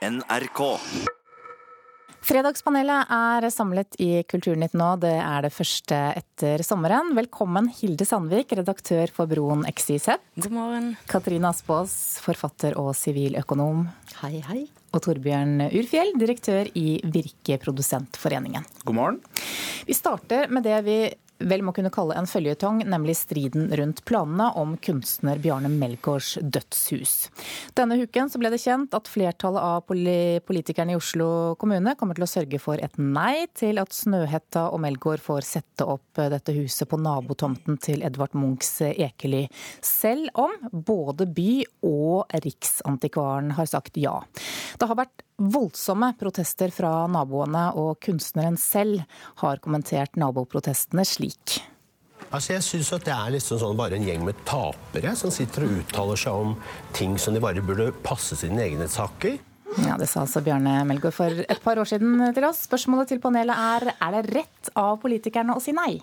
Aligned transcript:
NRK. 0.00 0.60
Fredagspanelet 2.24 3.10
er 3.12 3.44
samlet 3.52 3.98
i 4.00 4.22
Kulturnytt 4.24 4.72
nå. 4.76 4.94
Det 5.02 5.12
er 5.12 5.44
det 5.44 5.50
første 5.52 5.98
etter 6.16 6.64
sommeren. 6.64 7.12
Velkommen 7.18 7.68
Hilde 7.76 8.06
Sandvik, 8.08 8.54
redaktør 8.56 9.12
for 9.12 9.28
Broen 9.28 9.66
XYZ. 9.68 10.16
God 10.40 10.56
morgen. 10.56 10.90
Katrine 11.10 11.52
Aspaas, 11.52 11.92
forfatter 12.24 12.78
og 12.80 12.94
siviløkonom. 12.96 13.90
Hei, 14.22 14.38
hei. 14.48 14.62
Og 14.96 15.04
Torbjørn 15.04 15.66
Urfjell, 15.68 16.14
direktør 16.18 16.72
i 16.80 17.02
Virkeprodusentforeningen. 17.04 18.64
God 18.88 18.96
morgen. 18.96 19.20
Vi 19.84 19.96
starter 20.00 20.48
med 20.48 20.64
det 20.64 20.80
vi 20.88 21.00
vel 21.40 21.64
må 21.64 21.72
kunne 21.76 21.92
kalle 21.92 22.16
en 22.18 22.28
føljetong, 22.28 22.82
nemlig 22.88 23.16
striden 23.20 23.70
rundt 23.76 24.02
planene 24.08 24.50
om 24.60 24.76
kunstner 24.82 25.40
Bjarne 25.42 25.70
Melgaards 25.72 26.36
dødshus. 26.42 27.14
Denne 27.78 27.98
uken 28.00 28.30
ble 28.40 28.52
det 28.52 28.60
kjent 28.62 28.94
at 28.96 29.08
flertallet 29.10 29.64
av 29.64 29.84
politikerne 30.46 30.94
i 30.94 30.98
Oslo 30.98 31.30
kommune 31.60 31.96
kommer 31.98 32.18
til 32.18 32.26
å 32.26 32.30
sørge 32.30 32.60
for 32.62 32.80
et 32.82 32.96
nei 33.00 33.46
til 33.56 33.80
at 33.82 33.94
Snøhetta 33.96 34.68
og 34.70 34.82
Melgaard 34.84 35.22
får 35.24 35.46
sette 35.48 35.86
opp 35.88 36.20
dette 36.20 36.54
huset 36.56 36.88
på 36.90 37.00
nabotomten 37.00 37.80
til 37.82 38.04
Edvard 38.06 38.36
Munchs 38.36 38.80
Ekely, 38.90 39.46
selv 39.84 40.28
om 40.40 40.54
både 40.70 41.28
by 41.30 41.50
og 41.86 42.30
Riksantikvaren 42.44 43.54
har 43.56 43.68
sagt 43.70 43.98
ja. 44.00 44.18
Det 44.80 44.88
har 44.88 44.98
vært 44.98 45.24
voldsomme 45.40 46.12
protester 46.20 46.72
fra 46.74 47.06
naboene, 47.10 47.70
og 47.80 47.98
kunstneren 48.04 48.58
selv 48.60 49.02
har 49.42 49.60
kommentert 49.64 50.18
naboprotestene 50.20 51.04
slik. 51.08 51.60
Altså 52.30 52.54
jeg 52.54 52.62
synes 52.62 52.92
at 52.94 53.06
Det 53.08 53.14
er 53.14 53.32
liksom 53.34 53.58
sånn 53.58 53.78
bare 53.78 53.96
en 53.98 54.06
gjeng 54.06 54.22
med 54.22 54.38
tapere 54.46 55.16
som 55.18 55.32
sitter 55.34 55.64
og 55.66 55.80
uttaler 55.80 56.20
seg 56.20 56.42
om 56.44 56.52
ting 56.94 57.16
som 57.18 57.34
de 57.34 57.42
bare 57.42 57.64
burde 57.64 57.90
passe 58.06 58.38
sine 58.38 58.62
egne 58.68 58.86
saker. 58.86 59.40
Ja, 59.86 59.96
Det 59.96 60.08
sa 60.10 60.22
altså 60.22 60.42
Bjarne 60.42 60.84
Melgaard 60.86 61.14
for 61.14 61.42
et 61.42 61.62
par 61.62 61.78
år 61.78 61.88
siden 61.90 62.22
til 62.34 62.46
oss. 62.46 62.66
Spørsmålet 62.68 63.08
til 63.10 63.22
panelet 63.22 63.56
er 63.56 63.94
er 63.96 64.16
det 64.16 64.34
rett 64.34 64.70
av 64.76 65.00
politikerne 65.02 65.56
å 65.56 65.62
si 65.62 65.72
nei? 65.72 66.00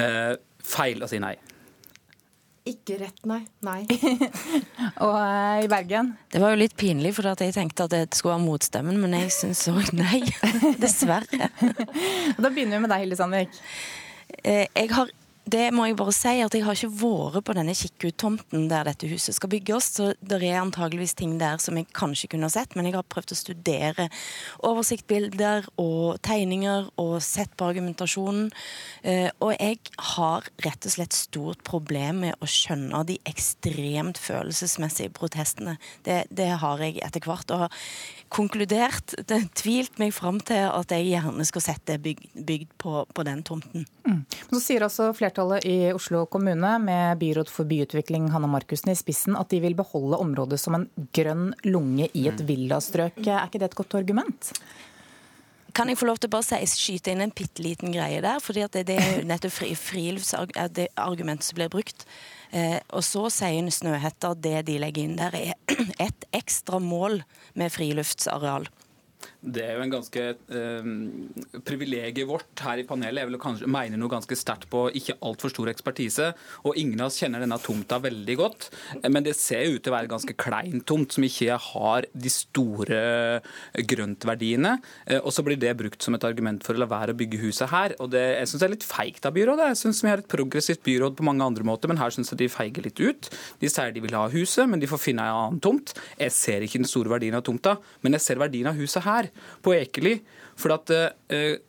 Eh, 0.00 0.36
feil 0.64 1.02
å 1.02 1.08
si 1.08 1.18
nei. 1.18 1.36
Ikke 2.68 2.98
rett, 3.00 3.22
nei. 3.24 3.40
Nei. 3.64 3.86
og 5.06 5.14
uh, 5.16 5.60
i 5.64 5.68
Bergen? 5.70 6.12
Det 6.28 6.42
var 6.42 6.52
jo 6.52 6.60
litt 6.60 6.76
pinlig, 6.78 7.14
for 7.16 7.30
jeg 7.32 7.54
tenkte 7.56 7.86
at 7.88 7.94
det 7.94 8.02
skulle 8.18 8.36
være 8.36 8.44
motstemmen, 8.44 8.98
men 9.00 9.16
jeg 9.16 9.32
syns 9.32 9.64
òg 9.72 9.94
nei. 9.96 10.20
Dessverre. 10.82 11.48
da 12.42 12.50
begynner 12.52 12.76
vi 12.76 12.82
med 12.84 12.92
deg, 12.92 13.06
Hilde 13.06 13.18
Sandvik. 13.18 13.56
Eh, 14.44 14.66
jeg 14.68 14.92
har 14.92 15.08
det 15.48 15.70
må 15.72 15.86
jeg 15.88 15.96
bare 15.96 16.12
si, 16.14 16.32
at 16.44 16.54
jeg 16.54 16.64
har 16.66 16.76
ikke 16.76 16.92
vært 17.00 17.46
på 17.48 17.54
denne 17.56 17.72
kikkut-tomten 17.76 18.66
der 18.70 18.84
dette 18.86 19.08
huset 19.08 19.34
skal 19.36 19.50
bygges. 19.52 19.88
Så 19.96 20.10
det 20.20 20.40
er 20.44 20.60
antageligvis 20.60 21.16
ting 21.18 21.38
der 21.40 21.60
som 21.62 21.78
jeg 21.78 21.88
kanskje 21.96 22.28
kunne 22.34 22.50
ha 22.50 22.52
sett, 22.52 22.76
men 22.76 22.86
jeg 22.86 22.98
har 22.98 23.06
prøvd 23.08 23.34
å 23.34 23.38
studere 23.38 24.08
oversiktbilder 24.66 25.70
og 25.80 26.20
tegninger 26.26 26.90
og 27.00 27.16
sett 27.24 27.56
på 27.56 27.70
argumentasjonen. 27.72 28.50
Eh, 29.02 29.30
og 29.40 29.54
jeg 29.56 29.80
har 30.14 30.46
rett 30.66 30.86
og 30.86 30.94
slett 30.96 31.16
stort 31.16 31.64
problem 31.66 32.24
med 32.26 32.38
å 32.44 32.50
skjønne 32.50 33.02
de 33.08 33.18
ekstremt 33.30 34.20
følelsesmessige 34.20 35.14
protestene. 35.16 35.78
Det, 36.06 36.22
det 36.30 36.52
har 36.62 36.84
jeg 36.84 37.00
etter 37.06 37.24
hvert. 37.24 37.50
og 37.50 37.64
har 37.64 37.80
konkludert, 38.30 39.16
tvilt 39.60 39.98
meg 40.00 40.14
fram 40.14 40.38
til 40.46 40.68
at 40.70 40.94
jeg 40.94 41.10
gjerne 41.10 41.46
skal 41.48 41.64
sette 41.64 41.98
bygd, 42.02 42.28
bygd 42.46 42.74
på, 42.80 43.04
på, 43.10 43.26
den 43.26 43.42
tomten. 43.46 43.86
Mm. 44.20 44.50
Så 44.52 44.62
sier 44.64 44.84
også 44.86 45.10
flertallet 45.16 45.66
i 45.68 45.92
Oslo 45.94 46.26
kommune, 46.30 46.74
med 46.84 47.18
byråd 47.20 47.50
for 47.52 47.68
byutvikling 47.68 48.28
Hanne 48.34 48.50
Markussen 48.50 48.92
i 48.92 48.98
spissen, 48.98 49.38
at 49.38 49.50
de 49.52 49.62
vil 49.64 49.76
beholde 49.78 50.20
området 50.20 50.60
som 50.60 50.76
en 50.78 50.86
grønn 51.16 51.50
lunge 51.66 52.10
i 52.12 52.28
et 52.28 52.40
mm. 52.40 52.46
villastrøk. 52.48 53.20
Er 53.26 53.48
ikke 53.48 53.62
det 53.62 53.70
et 53.70 53.80
godt 53.82 53.98
argument? 54.00 54.52
Kan 55.74 55.90
jeg 55.90 56.00
få 56.00 56.08
lov 56.08 56.18
til 56.18 56.30
å 56.30 56.34
bare 56.34 56.66
skyte 56.66 57.12
inn 57.12 57.22
en 57.22 57.32
bitte 57.34 57.62
liten 57.62 57.92
greie 57.94 58.20
der? 58.24 58.40
fordi 58.42 58.64
det, 58.74 58.84
det 58.88 58.96
er 58.98 59.24
nettopp 59.28 59.54
friluftsargumentet 59.78 61.46
som 61.46 61.58
blir 61.58 61.70
brukt. 61.72 62.06
Eh, 62.50 62.80
og 62.90 63.04
så 63.06 63.28
sier 63.30 63.70
Snøhetta 63.70 64.32
at 64.34 64.42
det 64.42 64.64
de 64.66 64.78
legger 64.82 65.06
inn 65.06 65.18
der, 65.20 65.36
er 65.36 65.54
et 66.06 66.26
ekstra 66.34 66.80
mål 66.82 67.20
med 67.54 67.72
friluftsareal. 67.72 68.66
Det 69.40 69.62
er 69.64 69.78
jo 69.78 69.84
en 69.86 69.92
ganske 69.92 70.22
eh, 70.52 70.88
Privilegiet 71.64 72.28
vårt 72.28 72.60
her 72.60 72.82
i 72.82 72.84
panelet 72.84 73.24
vel 73.24 73.38
å 73.38 73.40
kanskje 73.40 73.68
mene 73.72 73.96
noe 73.96 74.12
ganske 74.12 74.36
sterkt 74.36 74.68
på 74.68 74.82
ikke 74.96 75.16
altfor 75.24 75.52
stor 75.52 75.70
ekspertise. 75.72 76.26
Og 76.68 76.76
ingen 76.76 77.00
av 77.00 77.08
oss 77.08 77.16
kjenner 77.22 77.40
denne 77.40 77.56
tomta 77.62 77.96
veldig 78.04 78.36
godt. 78.36 78.68
Men 79.08 79.24
det 79.24 79.32
ser 79.38 79.64
ut 79.72 79.80
til 79.80 79.92
å 79.92 79.96
være 79.96 80.10
ganske 80.12 80.36
klein 80.36 80.84
tomt, 80.84 81.16
som 81.16 81.24
ikke 81.24 81.56
har 81.70 82.08
de 82.12 82.32
store 82.32 83.00
grøntverdiene. 83.90 84.74
Eh, 85.06 85.22
og 85.22 85.32
så 85.32 85.44
blir 85.46 85.60
det 85.60 85.72
brukt 85.80 86.04
som 86.04 86.18
et 86.18 86.28
argument 86.28 86.60
for 86.66 86.76
å 86.76 86.84
la 86.84 86.90
være 86.90 87.16
å 87.16 87.20
bygge 87.22 87.40
huset 87.40 87.72
her. 87.72 87.96
Og 88.04 88.12
det, 88.12 88.26
jeg 88.42 88.52
syns 88.52 88.64
det 88.64 88.68
er 88.68 88.74
litt 88.76 88.88
feigt 88.90 89.30
av 89.30 89.36
byrådet. 89.38 89.70
Jeg 89.72 89.80
syns 89.86 90.04
vi 90.04 90.12
har 90.12 90.20
et 90.20 90.30
progressivt 90.36 90.84
byråd 90.84 91.16
på 91.16 91.28
mange 91.30 91.48
andre 91.48 91.64
måter, 91.64 91.88
men 91.88 92.02
her 92.02 92.12
syns 92.12 92.34
jeg 92.34 92.42
de 92.44 92.50
feiger 92.52 92.84
litt 92.84 93.00
ut. 93.00 93.32
De 93.64 93.72
sier 93.72 93.96
de 93.96 94.04
vil 94.04 94.20
ha 94.20 94.28
huset, 94.36 94.68
men 94.68 94.84
de 94.84 94.90
får 94.90 95.04
finne 95.08 95.24
en 95.24 95.40
annen 95.46 95.64
tomt. 95.64 95.96
Jeg 96.20 96.36
ser 96.36 96.68
ikke 96.68 96.84
den 96.84 96.92
store 96.92 97.16
verdien 97.16 97.40
av 97.40 97.46
tomta, 97.48 97.78
men 98.04 98.18
jeg 98.18 98.26
ser 98.28 98.44
verdien 98.44 98.68
av 98.68 98.76
huset 98.76 99.08
her 99.08 99.29
på 99.64 99.74
Ekeli. 99.76 100.18
For 100.60 100.74
at 100.76 100.92
eh, 100.94 101.60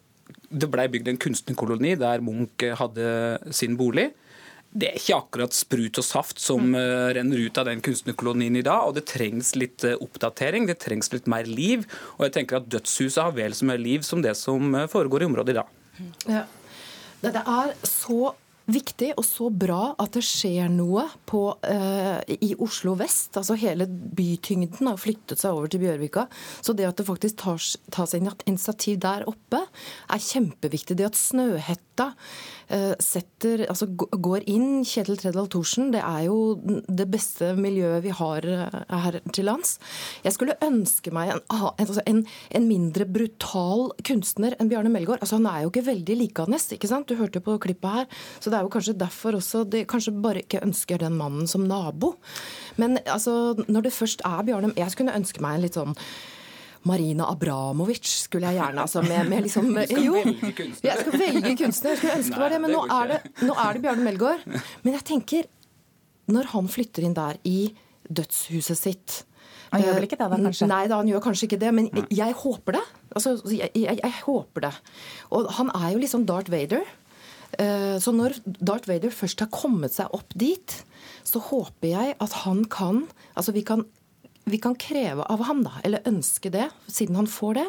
det 0.52 0.72
blei 0.72 0.88
bygd 0.92 1.12
en 1.12 1.22
kunstnerkoloni 1.22 1.96
der 2.00 2.24
Munch 2.24 2.66
hadde 2.80 3.08
sin 3.56 3.78
bolig. 3.80 4.10
Det 4.72 4.88
er 4.88 5.00
ikke 5.00 5.18
akkurat 5.18 5.56
sprut 5.56 6.00
og 6.00 6.06
saft 6.08 6.40
som 6.40 6.72
uh, 6.78 7.10
renner 7.12 7.42
ut 7.44 7.58
av 7.60 7.68
den 7.68 7.82
kunstnerkolonien 7.84 8.56
i 8.56 8.64
dag. 8.64 8.88
Og 8.88 8.96
det 8.96 9.04
trengs 9.10 9.52
litt 9.60 9.84
uh, 9.84 9.98
oppdatering, 10.00 10.68
det 10.70 10.78
trengs 10.80 11.12
litt 11.12 11.28
mer 11.32 11.50
liv. 11.50 11.84
Og 12.16 12.24
jeg 12.28 12.38
tenker 12.38 12.62
at 12.62 12.70
dødshuset 12.72 13.20
har 13.20 13.36
vel 13.36 13.56
så 13.58 13.68
mye 13.68 13.82
liv 13.82 14.06
som 14.08 14.24
det 14.24 14.38
som 14.40 14.72
uh, 14.78 14.88
foregår 14.92 15.26
i 15.26 15.28
området 15.28 15.56
i 15.56 15.60
dag. 15.60 15.76
Ja. 16.32 16.46
Det 17.22 17.36
er 17.36 17.76
så 17.86 18.32
viktig 18.70 19.12
og 19.18 19.26
så 19.26 19.50
bra 19.50 19.94
at 20.02 20.14
det 20.16 20.24
skjer 20.26 20.70
noe 20.72 21.08
på, 21.30 21.44
eh, 21.68 22.22
i 22.42 22.54
Oslo 22.62 22.94
vest. 23.00 23.38
altså 23.38 23.58
Hele 23.60 23.88
bytyngden 23.88 24.88
har 24.88 25.00
flyttet 25.02 25.42
seg 25.42 25.56
over 25.56 25.68
til 25.68 25.82
Bjørvika. 25.84 26.28
Så 26.62 26.76
det 26.78 26.86
at 26.86 26.98
det 26.98 27.08
faktisk 27.08 27.38
tas, 27.42 27.78
tas 27.92 28.14
initiativ 28.14 29.00
der 29.00 29.28
oppe, 29.28 29.66
er 30.10 30.18
kjempeviktig. 30.18 30.98
Det 30.98 31.06
at 31.06 31.16
Snøhetta 31.20 31.91
uh, 32.10 32.94
setter, 33.02 33.66
altså 33.70 33.88
går 33.96 34.46
inn, 34.50 34.82
Kjetil 34.88 35.20
Tredal 35.20 35.50
Thorsen, 35.52 35.92
det 35.94 36.02
er 36.04 36.26
jo 36.28 36.58
det 36.88 37.08
beste 37.12 37.52
miljøet 37.60 38.04
vi 38.06 38.14
har 38.16 38.48
uh, 38.48 38.80
her 39.06 39.20
til 39.34 39.48
lands. 39.50 39.78
Jeg 40.26 40.36
skulle 40.36 40.58
ønske 40.66 41.14
meg 41.16 41.36
en, 41.36 41.44
altså 41.52 42.04
en, 42.10 42.24
en 42.56 42.68
mindre 42.70 43.08
brutal 43.10 43.90
kunstner 44.08 44.58
enn 44.58 44.72
Bjarne 44.72 44.92
Melgaard. 44.94 45.22
Altså, 45.22 45.40
han 45.40 45.50
er 45.52 45.66
jo 45.66 45.74
ikke 45.74 45.88
veldig 45.92 46.20
likende, 46.24 46.62
ikke 46.78 46.92
sant? 46.92 47.10
Du 47.10 47.20
hørte 47.20 47.42
jo 47.42 47.48
på 47.48 47.60
klippet 47.68 48.02
her. 48.02 48.12
så 48.40 48.52
det 48.52 48.60
er 48.60 48.68
jo 48.68 48.74
kanskje 48.74 48.98
derfor 49.00 49.38
også 49.40 49.66
de 49.70 49.86
kanskje 49.90 50.16
bare 50.22 50.46
ikke 50.46 50.64
ønsker 50.66 51.02
den 51.02 51.18
mannen 51.20 51.48
som 51.50 51.66
nabo. 51.68 52.16
Men 52.82 53.00
altså, 53.06 53.56
når 53.68 53.88
det 53.88 53.98
først 53.98 54.22
er 54.26 54.44
Bjarne 54.46 54.74
Jeg 54.78 54.92
skulle 54.92 55.16
ønske 55.16 55.42
meg 55.44 55.58
en 55.58 55.66
litt 55.66 55.78
sånn 55.78 55.98
Marina 56.88 57.28
Abramovic 57.30 58.10
skulle 58.24 58.50
jeg 58.50 58.58
gjerne 58.58 58.86
altså 58.86 59.04
med, 59.06 59.28
med 59.30 59.46
liksom, 59.46 59.68
Du 59.76 59.82
skal 59.86 60.06
jo, 60.06 60.14
velge 60.18 60.52
kunstner. 60.58 60.88
Jeg 60.88 61.02
skal 61.04 61.20
velge 61.22 61.56
kunstner. 61.60 61.92
Jeg 61.92 62.00
skulle 62.00 62.20
ønske 62.20 62.40
Nei, 62.42 62.52
det, 62.54 62.62
men 62.64 62.74
nå 62.74 62.84
er 62.88 63.12
det, 63.12 63.20
nå 63.46 63.58
er 63.66 63.78
det 63.78 63.84
Bjarne 63.84 64.06
Melgaard. 64.08 64.46
Men 64.86 64.98
jeg 64.98 65.06
tenker, 65.12 65.50
når 66.32 66.50
han 66.56 66.72
flytter 66.72 67.06
inn 67.06 67.18
der 67.18 67.42
i 67.48 67.60
dødshuset 68.10 68.80
sitt 68.80 69.20
han 69.72 69.86
gjør 69.86 69.96
vel 69.96 70.06
ikke 70.08 70.18
det, 70.20 70.28
da, 70.28 70.38
kanskje? 70.42 70.68
Nei, 70.68 70.82
da, 70.92 70.98
han 71.00 71.08
gjør 71.08 71.22
kanskje 71.24 71.48
ikke 71.48 71.60
det, 71.62 71.70
men 71.72 71.86
jeg 72.12 72.36
håper 72.42 72.76
det. 72.76 72.82
Altså, 73.16 73.38
jeg, 73.48 73.72
jeg, 73.72 74.00
jeg, 74.02 74.16
håper 74.26 74.66
det. 74.66 74.72
Og 75.32 75.48
han 75.56 75.72
er 75.78 75.94
jo 75.94 76.02
liksom 76.02 76.26
Darth 76.28 76.52
Vader. 76.52 76.84
Eh, 77.56 77.96
så 78.04 78.12
når 78.16 78.36
Darth 78.60 78.92
Vader 78.92 79.16
først 79.16 79.44
har 79.44 79.52
kommet 79.54 79.96
seg 79.96 80.12
opp 80.16 80.36
dit, 80.36 80.76
så 81.24 81.40
håper 81.48 81.88
jeg 81.92 82.16
at 82.24 82.36
han 82.44 82.64
kan 82.72 83.06
Altså 83.38 83.54
vi 83.56 83.64
kan, 83.66 83.86
vi 84.46 84.62
kan 84.62 84.76
kreve 84.76 85.26
av 85.30 85.44
ham, 85.48 85.66
da, 85.66 85.78
eller 85.86 86.08
ønske 86.10 86.52
det, 86.54 86.70
siden 86.88 87.20
han 87.20 87.30
får 87.30 87.60
det, 87.62 87.68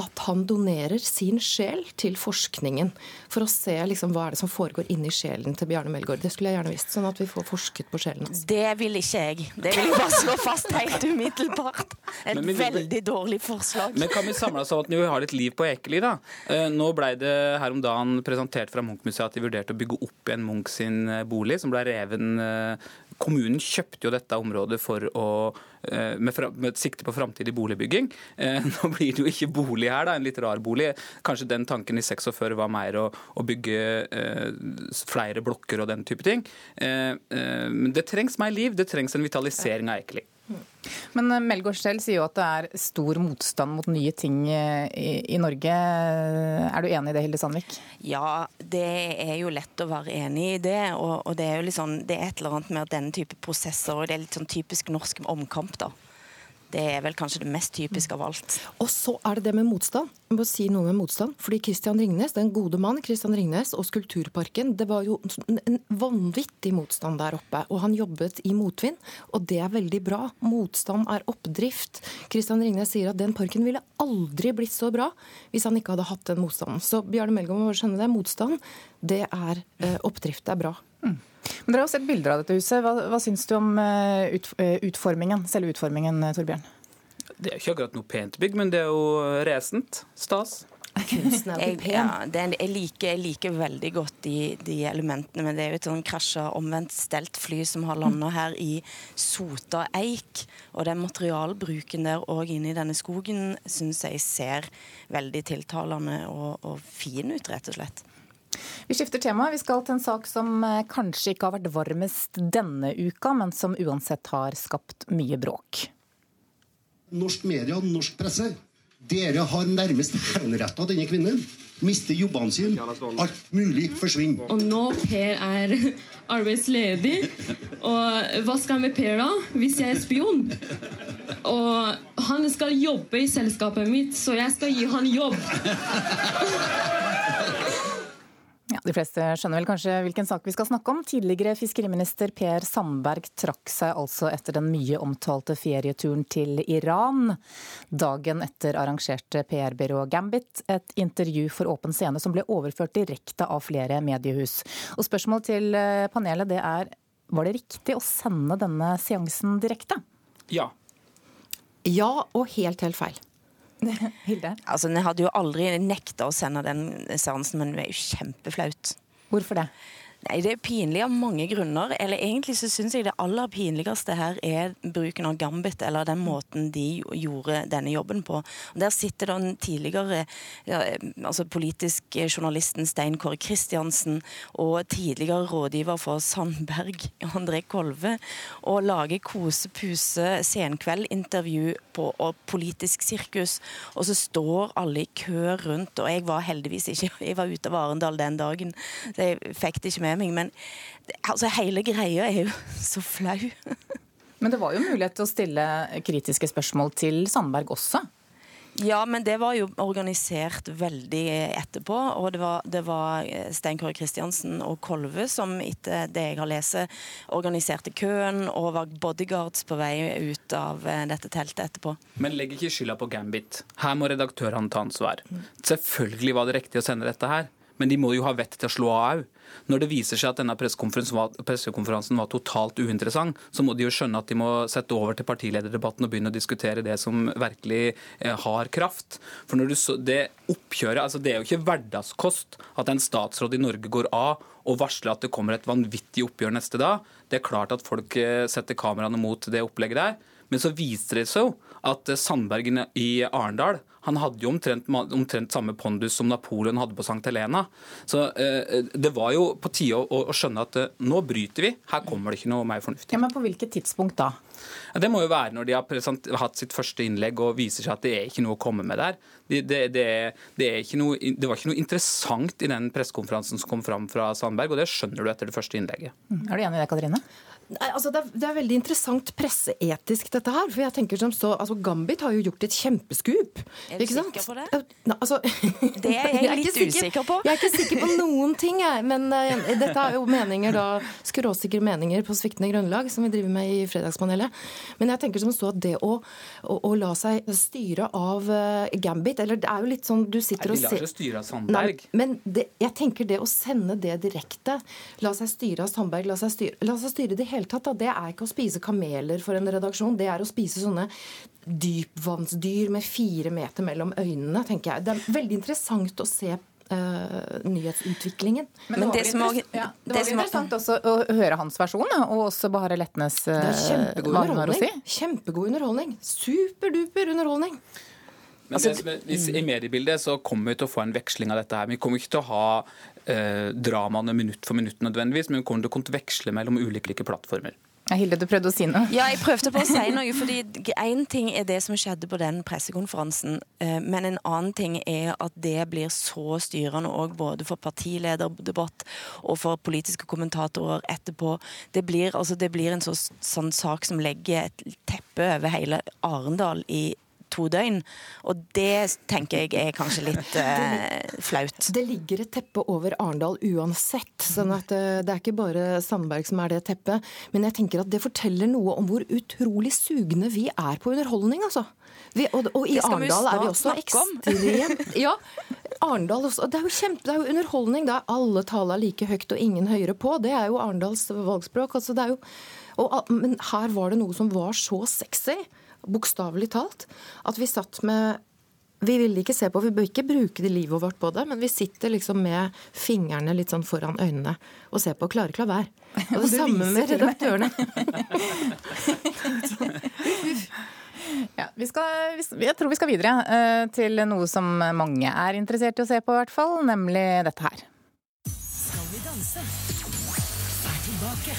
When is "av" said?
39.92-40.02, 58.14-58.22, 82.34-82.42, 153.46-153.62, 171.00-171.12, 175.30-175.38, 197.70-197.76, 220.56-220.86, 228.94-229.22, 244.14-244.44, 298.16-298.50, 301.44-301.46, 305.86-305.94, 331.54-331.58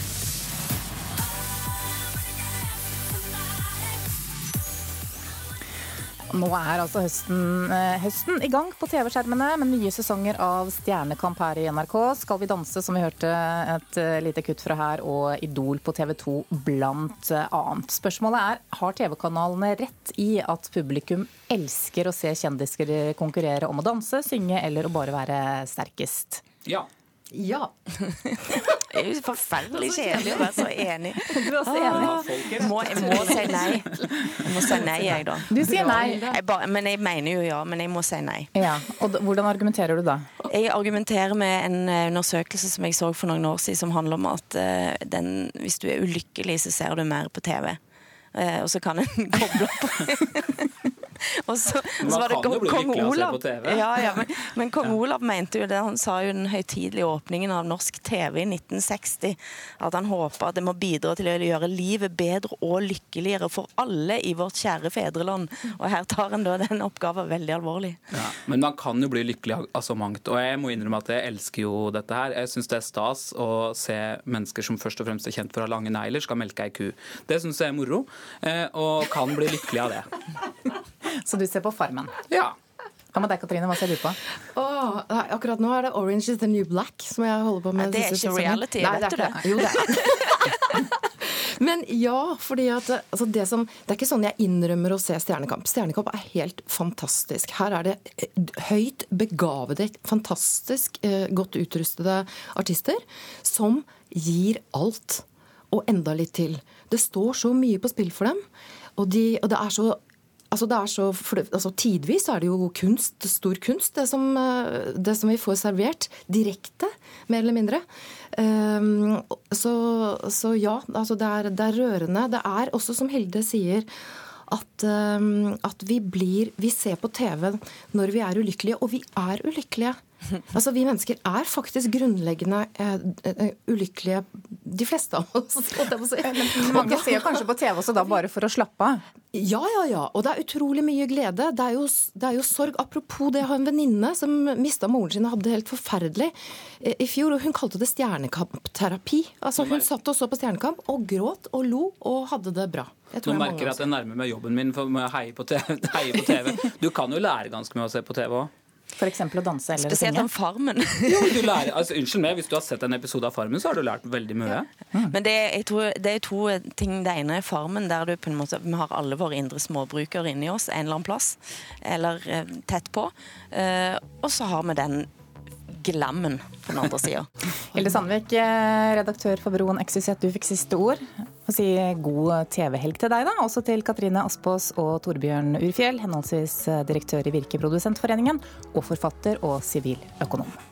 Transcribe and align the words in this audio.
Nå 6.38 6.48
er 6.56 6.80
altså 6.80 7.02
høsten, 7.04 7.72
eh, 7.74 7.98
høsten 8.00 8.40
i 8.44 8.50
gang 8.52 8.70
på 8.80 8.88
TV-skjermene 8.88 9.50
med 9.60 9.72
nye 9.72 9.92
sesonger 9.92 10.38
av 10.40 10.70
Stjernekamp 10.72 11.40
her 11.44 11.60
i 11.60 11.66
NRK. 11.72 11.96
Skal 12.22 12.40
vi 12.40 12.50
danse, 12.52 12.84
som 12.84 12.96
vi 12.96 13.04
hørte 13.04 13.32
et 13.76 14.00
eh, 14.00 14.20
lite 14.24 14.44
kutt 14.46 14.64
fra 14.64 14.78
her, 14.80 15.04
og 15.04 15.44
Idol 15.44 15.82
på 15.84 15.94
TV 15.98 16.14
2 16.22 16.36
blant 16.68 17.34
annet. 17.50 17.92
Spørsmålet 17.92 18.40
er 18.54 18.80
har 18.80 18.98
TV-kanalene 19.02 19.74
rett 19.82 20.16
i 20.22 20.30
at 20.40 20.72
publikum 20.74 21.28
elsker 21.52 22.08
å 22.08 22.16
se 22.16 22.32
kjendiser 22.38 23.14
konkurrere 23.20 23.68
om 23.68 23.84
å 23.84 23.86
danse, 23.86 24.24
synge 24.24 24.62
eller 24.64 24.88
å 24.88 24.94
bare 24.94 25.16
være 25.16 25.42
sterkest? 25.70 26.42
Ja. 26.70 26.86
Ja. 27.32 27.72
Det 28.92 29.00
er 29.00 29.06
jo 29.08 29.22
forferdelig 29.24 29.94
kjedelig 29.96 30.34
å 30.36 30.40
være 30.42 30.56
så 30.56 30.66
enig. 30.68 31.12
Du 31.46 31.48
er 31.48 31.58
også 31.62 31.76
enig? 31.80 32.58
Må, 32.68 32.82
jeg 32.84 32.98
må 33.06 33.20
si 33.30 33.46
nei. 33.48 33.70
Jeg 33.80 34.52
må 34.52 34.64
si 34.66 34.80
nei, 34.84 34.98
jeg, 35.06 35.28
da. 35.30 35.38
Du 35.48 35.62
sier 35.64 35.88
nei. 35.88 36.18
Jeg 36.20 36.44
ba, 36.50 36.58
men 36.68 36.90
jeg 36.92 37.00
mener 37.00 37.38
jo 37.38 37.46
ja, 37.46 37.62
men 37.64 37.84
jeg 37.86 37.92
må 37.94 38.04
si 38.04 38.20
nei. 38.26 38.42
Ja, 38.58 38.76
og 39.00 39.16
Hvordan 39.24 39.48
argumenterer 39.48 40.02
du 40.02 40.04
da? 40.06 40.18
Jeg 40.52 40.68
argumenterer 40.76 41.38
med 41.40 41.70
en 41.70 41.80
eh, 41.88 42.10
undersøkelse 42.12 42.74
som 42.74 42.88
jeg 42.90 43.00
så 43.00 43.14
for 43.16 43.32
noen 43.32 43.48
år 43.48 43.64
siden, 43.64 43.80
som 43.86 43.96
handler 43.96 44.20
om 44.20 44.28
at 44.34 44.60
uh, 44.60 44.92
den, 45.08 45.48
hvis 45.64 45.80
du 45.80 45.88
er 45.88 46.04
ulykkelig, 46.04 46.60
så 46.66 46.76
ser 46.76 47.00
du 47.00 47.06
mer 47.08 47.32
på 47.32 47.44
TV. 47.48 47.78
Uh, 48.36 48.60
og 48.66 48.70
så 48.72 48.84
kan 48.84 49.00
en 49.00 49.32
koble 49.40 49.70
opp 49.70 50.91
og 51.50 51.58
så, 51.60 51.82
så 52.00 52.20
var 52.20 52.30
det 52.30 52.40
kong, 52.44 52.68
kong 52.70 52.92
Olav. 53.06 53.38
Ja, 53.66 53.92
ja, 54.02 54.14
men, 54.18 54.34
men, 54.60 54.72
kong 54.74 54.92
Olav 54.96 55.24
mente 55.26 55.62
jo 55.62 55.68
det. 55.70 55.80
Han 55.82 55.98
sa 56.00 56.20
jo 56.26 56.34
den 56.34 56.50
høytidelige 56.52 57.08
åpningen 57.08 57.54
av 57.54 57.68
norsk 57.68 58.02
TV 58.06 58.42
i 58.44 58.48
1960 58.48 59.36
at 59.82 59.98
han 59.98 60.10
håpa 60.10 60.50
at 60.50 60.58
det 60.58 60.66
må 60.66 60.74
bidra 60.78 61.14
til 61.18 61.30
å 61.32 61.36
gjøre 61.38 61.70
livet 61.72 62.16
bedre 62.18 62.58
og 62.66 62.82
lykkeligere 62.86 63.50
for 63.52 63.70
alle 63.82 64.20
i 64.26 64.34
vårt 64.38 64.60
kjære 64.62 64.92
fedreland. 64.94 65.52
Og 65.78 65.88
her 65.92 66.08
tar 66.10 66.36
en 66.36 66.46
da 66.48 66.58
den 66.62 66.84
oppgaven 66.86 67.30
veldig 67.32 67.56
alvorlig. 67.58 67.94
Ja, 68.14 68.28
men 68.52 68.64
man 68.66 68.78
kan 68.80 69.02
jo 69.02 69.10
bli 69.12 69.24
lykkelig 69.32 69.62
av 69.72 69.86
så 69.86 69.96
mangt. 69.98 70.28
Og 70.32 70.40
jeg 70.42 70.60
må 70.62 70.74
innrømme 70.74 71.02
at 71.02 71.12
jeg 71.14 71.28
elsker 71.32 71.66
jo 71.66 71.76
dette 71.94 72.18
her. 72.18 72.36
Jeg 72.38 72.54
syns 72.54 72.72
det 72.72 72.80
er 72.80 72.88
stas 72.88 73.26
å 73.38 73.50
se 73.78 74.00
mennesker 74.26 74.66
som 74.66 74.80
først 74.82 75.04
og 75.04 75.10
fremst 75.10 75.30
er 75.30 75.36
kjent 75.36 75.54
for 75.54 75.64
å 75.64 75.70
ha 75.70 75.76
lange 75.76 75.94
negler, 75.94 76.24
skal 76.24 76.40
melke 76.40 76.68
ei 76.68 76.74
ku. 76.76 76.90
Det 77.30 77.42
syns 77.44 77.62
jeg 77.62 77.72
er 77.72 77.78
moro, 77.78 78.04
eh, 78.42 78.68
og 78.78 79.08
kan 79.14 79.32
bli 79.36 79.52
lykkelig 79.52 79.86
av 79.86 79.96
det. 79.96 80.82
Så 81.26 81.40
du 81.40 81.48
ser 81.48 81.64
på 81.66 81.74
Farmen? 81.76 82.10
Ja. 82.34 82.52
Hva 83.12 83.20
med 83.20 83.32
deg, 83.34 83.42
Katrine? 83.42 83.68
Hva 83.68 83.76
ser 83.76 83.92
du 83.92 83.98
på? 84.00 84.12
Oh, 84.60 85.02
akkurat 85.36 85.60
nå 85.60 85.72
er 85.76 85.90
det 85.90 85.96
Orange 86.00 86.32
is 86.32 86.40
the 86.40 86.48
New 86.48 86.64
Black 86.68 87.04
som 87.04 87.26
jeg 87.28 87.44
holder 87.44 87.66
på 87.66 87.74
med. 87.76 87.90
Nei, 87.90 87.94
det 87.96 88.04
er 88.08 88.16
ikke 88.16 88.36
reality, 88.38 88.84
Nei, 88.86 88.94
vet 89.04 89.16
du 89.16 89.20
det? 89.20 89.32
Jo, 89.52 89.58
det 89.60 89.72
er 89.72 91.10
Men 91.62 91.84
ja, 91.94 92.36
fordi 92.42 92.70
at 92.74 92.88
altså 92.90 93.28
det, 93.30 93.44
som, 93.46 93.68
det 93.68 93.94
er 93.94 93.98
ikke 94.00 94.10
sånn 94.10 94.24
jeg 94.26 94.48
innrømmer 94.48 94.96
å 94.96 95.00
se 95.02 95.14
Stjernekamp. 95.22 95.68
Stjernekamp 95.70 96.08
er 96.10 96.24
helt 96.32 96.64
fantastisk. 96.72 97.54
Her 97.60 97.76
er 97.78 97.86
det 97.86 97.96
eh, 98.16 98.32
høyt 98.72 99.06
begavede, 99.14 99.92
fantastisk 100.08 100.98
eh, 101.06 101.28
godt 101.30 101.60
utrustede 101.62 102.24
artister 102.58 102.98
som 103.46 103.84
gir 104.10 104.58
alt. 104.78 105.22
Og 105.72 105.86
enda 105.88 106.16
litt 106.18 106.34
til. 106.36 106.58
Det 106.92 107.00
står 107.00 107.38
så 107.44 107.54
mye 107.56 107.80
på 107.80 107.92
spill 107.92 108.10
for 108.16 108.32
dem. 108.32 108.42
Og, 108.98 109.06
de, 109.14 109.38
og 109.44 109.52
det 109.54 109.60
er 109.62 109.76
så 109.76 109.86
Altså 110.52 110.68
det 110.68 110.76
er 110.78 110.90
så, 110.92 111.06
altså 111.42 111.70
Tidvis 111.80 112.26
er 112.28 112.42
det 112.44 112.50
jo 112.50 112.68
kunst, 112.76 113.24
stor 113.24 113.56
kunst, 113.64 113.94
det 113.96 114.04
som, 114.10 114.34
eh, 114.36 114.92
det 115.00 115.16
som 115.16 115.32
vi 115.32 115.38
får 115.40 115.62
servert 115.62 116.10
direkte, 116.28 116.90
mer 117.32 117.40
eller 117.40 117.56
mindre. 117.56 117.80
Um, 118.36 119.22
så, 119.52 119.72
så, 120.32 120.54
ja, 120.60 120.78
altså 120.92 121.16
det 121.20 121.30
er, 121.30 121.50
det 121.56 121.70
er, 121.70 121.80
rørende. 121.80 122.28
Det 122.36 122.44
er 122.44 122.72
også, 122.76 122.96
som 122.96 123.10
Hilde 123.12 123.44
sier, 123.48 123.88
at, 124.52 124.84
um, 124.84 125.56
at 125.64 125.84
vi 125.88 126.02
blir 126.04 126.52
Vi 126.60 126.70
ser 126.72 127.00
på 127.00 127.08
TV 127.08 127.54
når 127.96 128.12
vi 128.12 128.20
er 128.20 128.40
ulykkelige, 128.40 128.80
og 128.84 128.92
vi 128.92 129.00
er 129.16 129.44
ulykkelige. 129.48 129.96
Altså, 130.56 130.72
Vi 130.76 130.84
mennesker 130.86 131.20
er 131.26 131.48
faktisk 131.48 131.92
grunnleggende 131.94 132.66
uh, 132.80 133.48
ulykkelige, 133.72 134.24
de 134.50 134.88
fleste 134.88 135.20
av 135.20 135.32
oss. 135.38 135.58
Mange 136.78 137.00
ser 137.04 137.24
kanskje 137.24 137.48
på 137.48 137.58
TV 137.60 137.82
også 137.82 137.96
da 137.96 138.06
bare 138.08 138.32
for 138.32 138.46
å 138.46 138.52
slappe 138.52 138.88
av? 138.94 139.10
Ja, 139.32 139.62
ja, 139.64 139.84
ja. 139.88 140.06
Og 140.12 140.26
det 140.26 140.34
er 140.34 140.44
utrolig 140.44 140.84
mye 140.84 141.08
glede. 141.08 141.52
Det 141.56 141.66
er 141.66 141.78
jo, 141.78 141.86
det 141.88 142.30
er 142.30 142.38
jo 142.38 142.46
sorg. 142.46 142.76
Apropos 142.82 143.32
det, 143.32 143.44
jeg 143.44 143.50
har 143.52 143.62
en 143.62 143.68
venninne 143.70 144.14
som 144.18 144.34
mista 144.60 144.90
moren 144.92 145.16
sin 145.16 145.28
og 145.28 145.38
hadde 145.38 145.48
det 145.48 145.54
helt 145.56 145.72
forferdelig 145.72 146.32
i 146.82 147.08
fjor. 147.08 147.38
og 147.38 147.46
Hun 147.46 147.56
kalte 147.56 147.80
det 147.80 147.88
stjernekampterapi. 147.92 149.22
Altså, 149.40 149.66
hun 149.70 149.84
satt 149.86 150.12
og 150.12 150.18
så 150.18 150.28
på 150.28 150.40
Stjernekamp 150.40 150.84
og 150.92 151.06
gråt 151.08 151.48
og 151.56 151.64
lo 151.68 151.86
og 152.08 152.28
hadde 152.34 152.54
det 152.60 152.68
bra. 152.74 152.90
Nå 153.12 153.36
merker 153.36 153.66
jeg 153.66 153.74
at 153.74 153.82
jeg 153.84 153.92
nærmer 153.92 154.20
meg 154.22 154.30
jobben 154.32 154.56
min 154.56 154.72
for 154.76 154.92
må 154.92 155.02
jeg 155.04 155.12
heie 155.16 155.34
på 155.36 155.44
TV. 155.48 156.52
Du 156.84 156.90
kan 156.96 157.12
jo 157.12 157.20
lære 157.20 157.52
ganske 157.52 157.76
mye 157.78 157.90
å 157.90 157.92
se 157.92 158.04
på 158.06 158.16
TV 158.16 158.38
òg. 158.44 158.61
F.eks. 158.92 159.22
å 159.24 159.44
danse 159.46 159.76
eller 159.76 159.92
Spesielt 159.92 160.20
om 160.22 160.30
Farmen. 160.32 160.82
jo, 161.14 161.22
lærer, 161.46 161.72
altså, 161.78 161.96
unnskyld 161.98 162.24
meg, 162.26 162.36
Hvis 162.40 162.50
du 162.52 162.58
har 162.58 162.66
sett 162.66 162.84
en 162.86 162.98
episode 162.98 163.28
av 163.30 163.36
Farmen, 163.36 163.62
så 163.62 163.72
har 163.72 163.80
du 163.80 163.86
lært 163.86 164.06
veldig 164.12 164.38
mye. 164.44 164.60
Ja. 164.62 164.90
Mm. 164.92 165.08
Men 165.16 165.28
det 165.28 165.36
er, 165.42 165.64
tror, 165.68 165.92
det 165.98 166.16
er, 166.18 166.24
to 166.26 166.44
ting. 166.80 167.00
Det 167.06 167.16
ene 167.24 167.40
er 167.40 167.46
Farmen, 167.46 167.90
der 167.92 168.10
du 168.10 168.16
på 168.18 168.32
en 168.32 168.38
måte, 168.40 168.60
vi 168.64 168.76
har 168.78 168.92
alle 168.96 169.18
våre 169.20 169.38
indre 169.40 169.62
småbrukere 169.62 170.34
inni 170.34 170.52
oss 170.52 170.70
en 170.70 170.86
eller 170.86 171.00
annen 171.00 171.08
plass. 171.08 171.34
Eller 171.82 172.22
eh, 172.30 172.54
tett 172.70 172.92
på. 172.96 173.08
Eh, 173.50 173.98
og 174.22 174.30
så 174.32 174.50
har 174.52 174.68
vi 174.70 174.78
den 174.78 175.02
glammen 175.84 176.38
på 176.66 176.72
den 176.72 176.82
andre 176.84 177.00
sida. 177.02 177.26
Hilde 177.76 177.92
Sandvik, 177.94 178.34
eh, 178.38 178.96
redaktør 179.00 179.42
for 179.42 179.56
Broen 179.56 179.82
XYZ, 179.82 180.16
du 180.22 180.30
fikk 180.34 180.48
siste 180.48 180.78
ord. 180.80 181.02
Og 181.52 181.56
si 181.58 181.74
god 182.00 182.48
TV-helg 182.48 182.96
til 183.02 183.12
deg, 183.12 183.26
da. 183.28 183.34
Også 183.44 183.60
til 183.68 183.84
Katrine 183.84 184.24
Aspås 184.24 184.70
og 184.80 185.02
Torbjørn 185.04 185.58
Urfjell, 185.60 186.00
henholdsvis 186.00 186.56
direktør 186.88 187.28
i 187.28 187.36
Virkeprodusentforeningen 187.36 188.40
og 188.72 188.86
forfatter 188.88 189.44
og 189.44 189.60
siviløkonom. 189.60 190.71